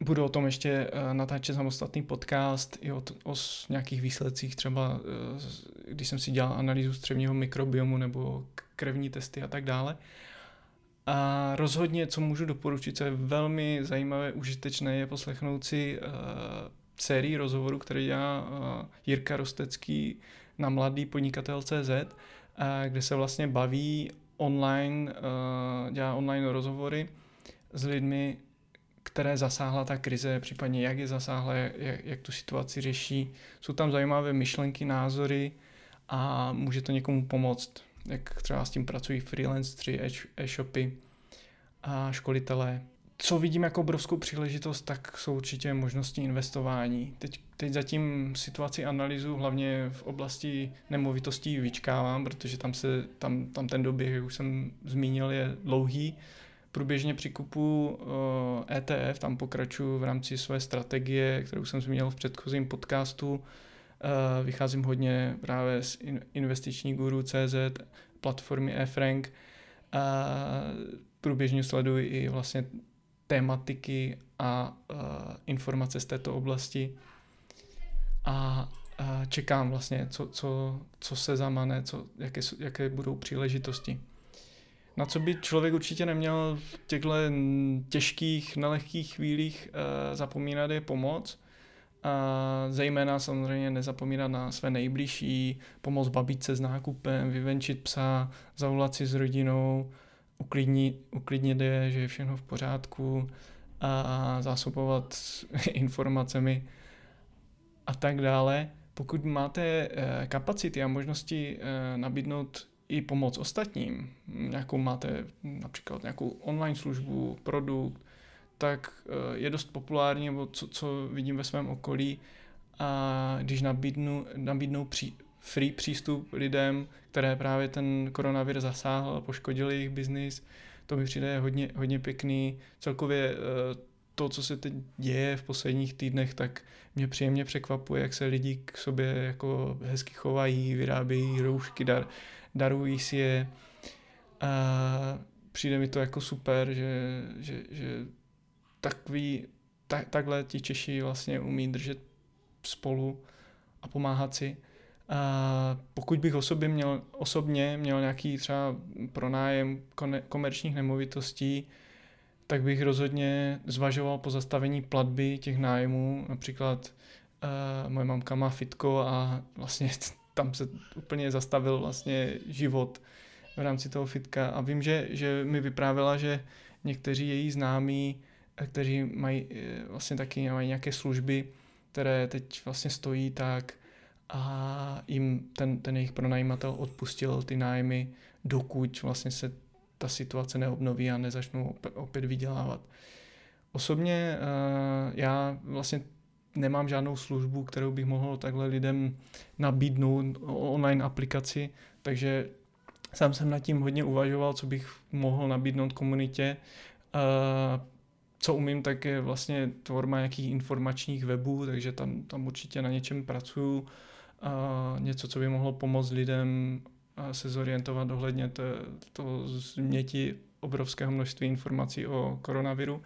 Budu 0.00 0.24
o 0.24 0.28
tom 0.28 0.46
ještě 0.46 0.70
eh, 0.70 1.14
natáčet 1.14 1.56
samostatný 1.56 2.02
podcast 2.02 2.78
i 2.80 2.92
o, 2.92 3.02
o 3.24 3.34
nějakých 3.68 4.02
výsledcích, 4.02 4.56
třeba 4.56 5.00
eh, 5.00 5.81
když 5.92 6.08
jsem 6.08 6.18
si 6.18 6.30
dělal 6.30 6.52
analýzu 6.52 6.92
střevního 6.94 7.34
mikrobiomu 7.34 7.96
nebo 7.96 8.46
krevní 8.76 9.10
testy 9.10 9.42
a 9.42 9.48
tak 9.48 9.64
dále. 9.64 9.96
A 11.06 11.52
rozhodně, 11.56 12.06
co 12.06 12.20
můžu 12.20 12.44
doporučit, 12.44 12.96
co 12.96 13.04
je 13.04 13.10
velmi 13.10 13.78
zajímavé, 13.82 14.32
užitečné, 14.32 14.96
je 14.96 15.06
poslechnout 15.06 15.64
si 15.64 16.00
uh, 16.00 16.08
sérii 16.96 17.36
rozhovorů, 17.36 17.78
který 17.78 18.06
dělá 18.06 18.42
uh, 18.42 18.86
Jirka 19.06 19.36
Rostecký 19.36 20.20
na 20.58 20.68
mladý 20.68 21.06
podnikatel.cz, 21.06 21.90
uh, 21.90 22.64
kde 22.88 23.02
se 23.02 23.14
vlastně 23.14 23.46
baví 23.48 24.10
online, 24.36 25.12
uh, 25.12 25.90
dělá 25.90 26.14
online 26.14 26.52
rozhovory 26.52 27.08
s 27.72 27.84
lidmi, 27.84 28.36
které 29.02 29.36
zasáhla 29.36 29.84
ta 29.84 29.96
krize, 29.96 30.40
případně 30.40 30.86
jak 30.86 30.98
je 30.98 31.06
zasáhla, 31.06 31.54
jak, 31.54 32.04
jak 32.04 32.20
tu 32.20 32.32
situaci 32.32 32.80
řeší. 32.80 33.32
Jsou 33.60 33.72
tam 33.72 33.92
zajímavé 33.92 34.32
myšlenky, 34.32 34.84
názory 34.84 35.52
a 36.08 36.52
může 36.52 36.82
to 36.82 36.92
někomu 36.92 37.26
pomoct, 37.26 37.72
jak 38.06 38.42
třeba 38.42 38.64
s 38.64 38.70
tím 38.70 38.86
pracují 38.86 39.20
freelanceri, 39.20 40.00
e-shopy 40.36 40.92
a 41.82 42.12
školitelé. 42.12 42.82
Co 43.18 43.38
vidím 43.38 43.62
jako 43.62 43.80
obrovskou 43.80 44.16
příležitost, 44.16 44.82
tak 44.82 45.18
jsou 45.18 45.36
určitě 45.36 45.74
možnosti 45.74 46.20
investování. 46.20 47.14
Teď, 47.18 47.40
teď 47.56 47.72
zatím 47.72 48.32
situaci 48.36 48.84
analýzu 48.84 49.36
hlavně 49.36 49.90
v 49.92 50.02
oblasti 50.02 50.72
nemovitostí 50.90 51.58
vyčkávám, 51.58 52.24
protože 52.24 52.58
tam, 52.58 52.74
se, 52.74 53.04
tam, 53.18 53.46
tam 53.46 53.68
ten 53.68 53.82
doběh, 53.82 54.12
jak 54.12 54.24
už 54.24 54.34
jsem 54.34 54.72
zmínil, 54.84 55.30
je 55.30 55.56
dlouhý. 55.64 56.16
Průběžně 56.72 57.14
při 57.14 57.30
kupu 57.30 57.98
uh, 58.00 58.64
eh, 58.68 58.76
ETF, 58.78 59.18
tam 59.18 59.36
pokračuji 59.36 59.98
v 59.98 60.04
rámci 60.04 60.38
své 60.38 60.60
strategie, 60.60 61.42
kterou 61.42 61.64
jsem 61.64 61.80
zmínil 61.80 62.10
v 62.10 62.14
předchozím 62.14 62.68
podcastu. 62.68 63.40
Uh, 64.04 64.46
vycházím 64.46 64.82
hodně 64.82 65.36
právě 65.40 65.82
z 65.82 65.98
investiční 66.34 66.94
guru 66.94 67.22
CZ, 67.22 67.54
platformy 68.20 68.74
eFrank. 68.74 69.32
Uh, 69.94 70.00
průběžně 71.20 71.64
sleduji 71.64 72.08
i 72.08 72.28
vlastně 72.28 72.64
tématiky 73.26 74.18
a 74.38 74.76
uh, 74.90 74.98
informace 75.46 76.00
z 76.00 76.04
této 76.04 76.34
oblasti 76.34 76.94
a 78.24 78.68
čekám 79.28 79.70
vlastně, 79.70 80.06
co, 80.10 80.26
co, 80.26 80.80
co 81.00 81.16
se 81.16 81.36
zamane, 81.36 81.82
co, 81.82 82.06
jaké, 82.18 82.40
jaké 82.58 82.88
budou 82.88 83.16
příležitosti. 83.16 84.00
Na 84.96 85.06
co 85.06 85.20
by 85.20 85.34
člověk 85.34 85.74
určitě 85.74 86.06
neměl 86.06 86.58
v 86.60 86.80
těchto 86.86 87.10
těžkých, 87.88 88.56
nelehkých 88.56 89.14
chvílích 89.14 89.68
zapomínat 90.12 90.70
je 90.70 90.80
pomoc. 90.80 91.38
A 92.02 92.66
zejména 92.68 93.18
samozřejmě 93.18 93.70
nezapomínat 93.70 94.30
na 94.30 94.52
své 94.52 94.70
nejbližší, 94.70 95.58
pomoc 95.80 96.08
babičce 96.08 96.56
s 96.56 96.60
nákupem, 96.60 97.30
vyvenčit 97.30 97.82
psa, 97.82 98.30
zavolat 98.56 98.94
si 98.94 99.06
s 99.06 99.14
rodinou, 99.14 99.90
uklidnit, 100.38 101.06
uklidnit 101.10 101.60
je, 101.60 101.90
že 101.90 102.00
je 102.00 102.08
všechno 102.08 102.36
v 102.36 102.42
pořádku 102.42 103.26
a 103.80 104.36
zásobovat 104.42 105.18
informacemi 105.72 106.64
a 107.86 107.94
tak 107.94 108.20
dále. 108.20 108.70
Pokud 108.94 109.24
máte 109.24 109.62
eh, 109.62 110.26
kapacity 110.26 110.82
a 110.82 110.88
možnosti 110.88 111.58
eh, 111.60 111.96
nabídnout 111.98 112.68
i 112.88 113.02
pomoc 113.02 113.38
ostatním, 113.38 114.10
nějakou 114.26 114.78
máte 114.78 115.24
například 115.42 116.02
nějakou 116.02 116.28
online 116.28 116.76
službu, 116.76 117.36
produkt, 117.42 118.02
tak 118.58 118.92
eh, 119.06 119.38
je 119.38 119.50
dost 119.50 119.64
populární, 119.72 120.26
nebo 120.26 120.46
co, 120.46 120.68
co 120.68 121.08
vidím 121.12 121.36
ve 121.36 121.44
svém 121.44 121.68
okolí, 121.68 122.18
a 122.78 123.38
když 123.42 123.62
nabídnu, 123.62 124.26
nabídnou 124.36 124.84
při, 124.84 125.12
free 125.40 125.72
přístup 125.72 126.32
lidem, 126.32 126.88
které 127.10 127.36
právě 127.36 127.68
ten 127.68 128.10
koronavir 128.12 128.60
zasáhl 128.60 129.10
a 129.16 129.20
poškodil 129.20 129.70
jejich 129.70 129.90
biznis. 129.90 130.44
To 130.86 130.96
mi 130.96 131.04
přijde 131.04 131.38
hodně, 131.38 131.70
hodně 131.76 131.98
pěkný. 131.98 132.58
Celkově 132.80 133.30
eh, 133.30 133.78
to, 134.14 134.28
co 134.28 134.42
se 134.42 134.56
teď 134.56 134.72
děje 134.98 135.36
v 135.36 135.42
posledních 135.42 135.94
týdnech, 135.94 136.34
tak 136.34 136.62
mě 136.96 137.08
příjemně 137.08 137.44
překvapuje, 137.44 138.02
jak 138.02 138.14
se 138.14 138.26
lidi 138.26 138.62
k 138.64 138.78
sobě 138.78 139.06
jako 139.06 139.78
hezky 139.82 140.14
chovají, 140.14 140.74
vyrábějí 140.74 141.40
roušky, 141.40 141.84
dar, 141.84 142.08
darují 142.54 142.98
si 142.98 143.16
je. 143.16 143.48
A 144.40 145.18
přijde 145.52 145.78
mi 145.78 145.88
to 145.88 146.00
jako 146.00 146.20
super, 146.20 146.72
že, 146.72 147.22
že, 147.38 147.62
že 147.70 148.06
takový, 148.82 149.46
tak, 149.86 150.08
takhle 150.08 150.44
ti 150.44 150.60
Češi 150.60 151.02
vlastně 151.02 151.40
umí 151.40 151.72
držet 151.72 151.98
spolu 152.62 153.22
a 153.82 153.88
pomáhat 153.88 154.34
si. 154.34 154.56
A 155.08 155.78
pokud 155.94 156.18
bych 156.18 156.34
osobě 156.34 156.68
měl, 156.68 157.02
osobně 157.12 157.76
měl 157.76 158.00
nějaký 158.00 158.36
třeba 158.36 158.76
pronájem 159.12 159.82
komerčních 160.28 160.74
nemovitostí, 160.74 161.68
tak 162.46 162.62
bych 162.62 162.82
rozhodně 162.82 163.60
zvažoval 163.66 164.18
po 164.18 164.30
zastavení 164.30 164.82
platby 164.82 165.38
těch 165.38 165.58
nájmů. 165.58 166.26
Například 166.28 166.94
uh, 167.84 167.92
moje 167.92 168.04
mamka 168.04 168.34
má 168.34 168.48
fitko 168.48 169.00
a 169.00 169.42
vlastně 169.56 169.90
tam 170.34 170.54
se 170.54 170.68
úplně 170.94 171.30
zastavil 171.30 171.78
vlastně 171.78 172.38
život 172.46 173.02
v 173.56 173.58
rámci 173.58 173.88
toho 173.88 174.06
fitka. 174.06 174.48
A 174.48 174.60
vím, 174.60 174.82
že, 174.82 175.08
že 175.10 175.44
mi 175.44 175.60
vyprávěla, 175.60 176.16
že 176.16 176.44
někteří 176.84 177.28
její 177.28 177.50
známí, 177.50 178.20
kteří 178.66 179.04
mají 179.04 179.46
eh, 179.50 179.84
vlastně 179.88 180.16
taky 180.16 180.50
mají 180.50 180.68
nějaké 180.68 180.92
služby, 180.92 181.44
které 181.92 182.26
teď 182.26 182.64
vlastně 182.64 182.90
stojí 182.90 183.30
tak, 183.30 183.74
a 184.32 185.02
jim 185.08 185.40
ten, 185.56 185.78
ten 185.78 185.96
jejich 185.96 186.12
pronajímatel 186.12 186.74
odpustil 186.78 187.42
ty 187.42 187.56
nájmy, 187.56 188.08
dokud 188.44 189.02
vlastně 189.02 189.30
se 189.30 189.52
ta 189.98 190.08
situace 190.08 190.58
neobnoví 190.58 191.10
a 191.10 191.18
nezačnou 191.18 191.74
opět 191.94 192.24
vydělávat. 192.24 192.80
Osobně 193.72 194.38
uh, 194.38 195.12
já 195.14 195.58
vlastně 195.64 196.02
nemám 196.54 196.88
žádnou 196.88 197.16
službu, 197.16 197.64
kterou 197.64 197.90
bych 197.92 198.04
mohl 198.04 198.36
takhle 198.36 198.66
lidem 198.66 199.16
nabídnout 199.58 200.36
online 200.46 201.04
aplikaci, 201.04 201.70
takže 202.02 202.48
sám 203.14 203.34
jsem 203.34 203.50
nad 203.50 203.58
tím 203.58 203.80
hodně 203.80 204.04
uvažoval, 204.04 204.54
co 204.54 204.66
bych 204.66 204.96
mohl 205.12 205.48
nabídnout 205.48 205.92
komunitě. 205.92 206.56
Uh, 208.42 208.44
co 208.44 208.54
umím, 208.54 208.82
tak 208.82 209.04
je 209.04 209.20
vlastně 209.20 209.70
tvorba 209.82 210.16
nějakých 210.16 210.50
informačních 210.50 211.24
webů, 211.24 211.66
takže 211.66 211.92
tam, 211.92 212.22
tam 212.22 212.46
určitě 212.46 212.82
na 212.82 212.90
něčem 212.90 213.24
pracuju 213.24 213.86
a 214.42 214.96
něco, 214.98 215.28
co 215.28 215.38
by 215.38 215.48
mohlo 215.48 215.72
pomoct 215.72 216.10
lidem 216.10 216.80
se 217.32 217.48
zorientovat 217.48 218.10
ohledně 218.10 218.50
toho 219.12 219.48
změti 219.48 220.34
obrovského 220.60 221.12
množství 221.12 221.46
informací 221.46 222.06
o 222.06 222.38
koronaviru. 222.42 223.02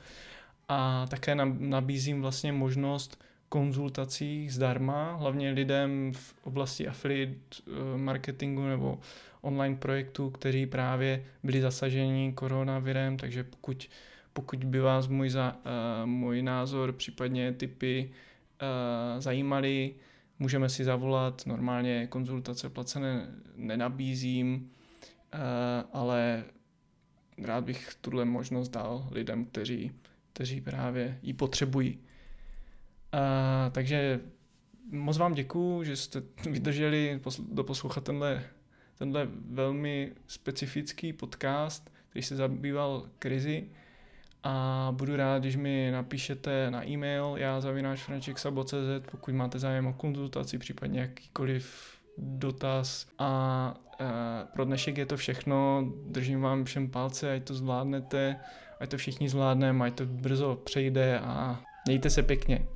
A 0.69 1.07
také 1.07 1.35
nabízím 1.59 2.23
vlastně 2.23 2.53
možnost 2.53 3.25
konzultací 3.49 4.51
zdarma, 4.51 5.17
hlavně 5.17 5.51
lidem 5.51 6.13
v 6.15 6.35
oblasti 6.45 6.89
affiliate 6.89 7.57
eh, 7.67 7.99
marketingu 7.99 8.67
nebo 8.67 8.99
online 9.41 9.77
projektů, 9.77 10.31
kteří 10.31 10.67
právě 10.67 11.25
byli 11.43 11.61
zasaženi 11.61 12.33
koronavirem, 12.33 13.17
takže 13.17 13.45
pokud, 13.45 13.89
pokud 14.37 14.65
by 14.65 14.81
vás 14.81 15.09
můj, 15.09 15.31
za, 15.31 15.57
uh, 15.57 16.07
můj 16.07 16.43
názor, 16.43 16.93
případně 16.93 17.53
typy 17.53 18.11
uh, 18.63 19.21
zajímaly, 19.21 19.95
můžeme 20.39 20.69
si 20.69 20.85
zavolat, 20.85 21.47
normálně 21.47 22.07
konzultace 22.07 22.71
placené 22.71 23.29
nenabízím, 23.57 24.71
eh, 25.33 25.39
ale 25.93 26.45
rád 27.43 27.65
bych 27.65 27.95
tuhle 28.01 28.25
možnost 28.25 28.69
dal 28.69 29.09
lidem, 29.11 29.45
kteří, 29.45 29.93
kteří 30.33 30.61
právě 30.61 31.19
ji 31.23 31.33
potřebují. 31.33 31.99
A, 33.13 33.71
takže 33.71 34.21
moc 34.91 35.19
vám 35.19 35.35
děkuju, 35.35 35.85
že 35.85 35.97
jste 35.97 36.23
vydrželi 36.51 37.21
doposlouchat 37.53 38.05
tenhle, 38.05 38.45
tenhle 38.99 39.29
velmi 39.49 40.13
specifický 40.27 41.13
podcast, 41.13 41.91
který 42.09 42.23
se 42.23 42.37
zabýval 42.37 43.09
krizi 43.19 43.69
a 44.47 44.89
budu 44.93 45.17
rád, 45.17 45.39
když 45.39 45.57
mi 45.57 45.91
napíšete 45.91 46.71
na 46.71 46.89
e-mail 46.89 47.35
já 47.37 47.61
zavináš 47.61 48.03
frančeksabo.cz, 48.03 49.11
pokud 49.11 49.35
máte 49.35 49.59
zájem 49.59 49.87
o 49.87 49.93
konzultaci, 49.93 50.59
případně 50.59 51.01
jakýkoliv 51.01 51.97
dotaz 52.19 53.07
a 53.19 53.75
e, 54.01 54.05
pro 54.53 54.65
dnešek 54.65 54.99
je 54.99 55.07
to 55.07 55.17
všechno, 55.17 55.85
držím 56.07 56.41
vám 56.41 56.65
všem 56.65 56.91
palce, 56.91 57.33
ať 57.33 57.45
to 57.45 57.55
zvládnete, 57.55 58.37
ať 58.81 58.91
to 58.91 58.97
všichni 58.97 59.29
zvládneme, 59.29 59.87
ať 59.87 59.95
to 59.95 60.07
brzo 60.07 60.61
přejde 60.65 61.19
a 61.19 61.61
mějte 61.87 62.11
se 62.11 62.23
pěkně. 62.23 62.67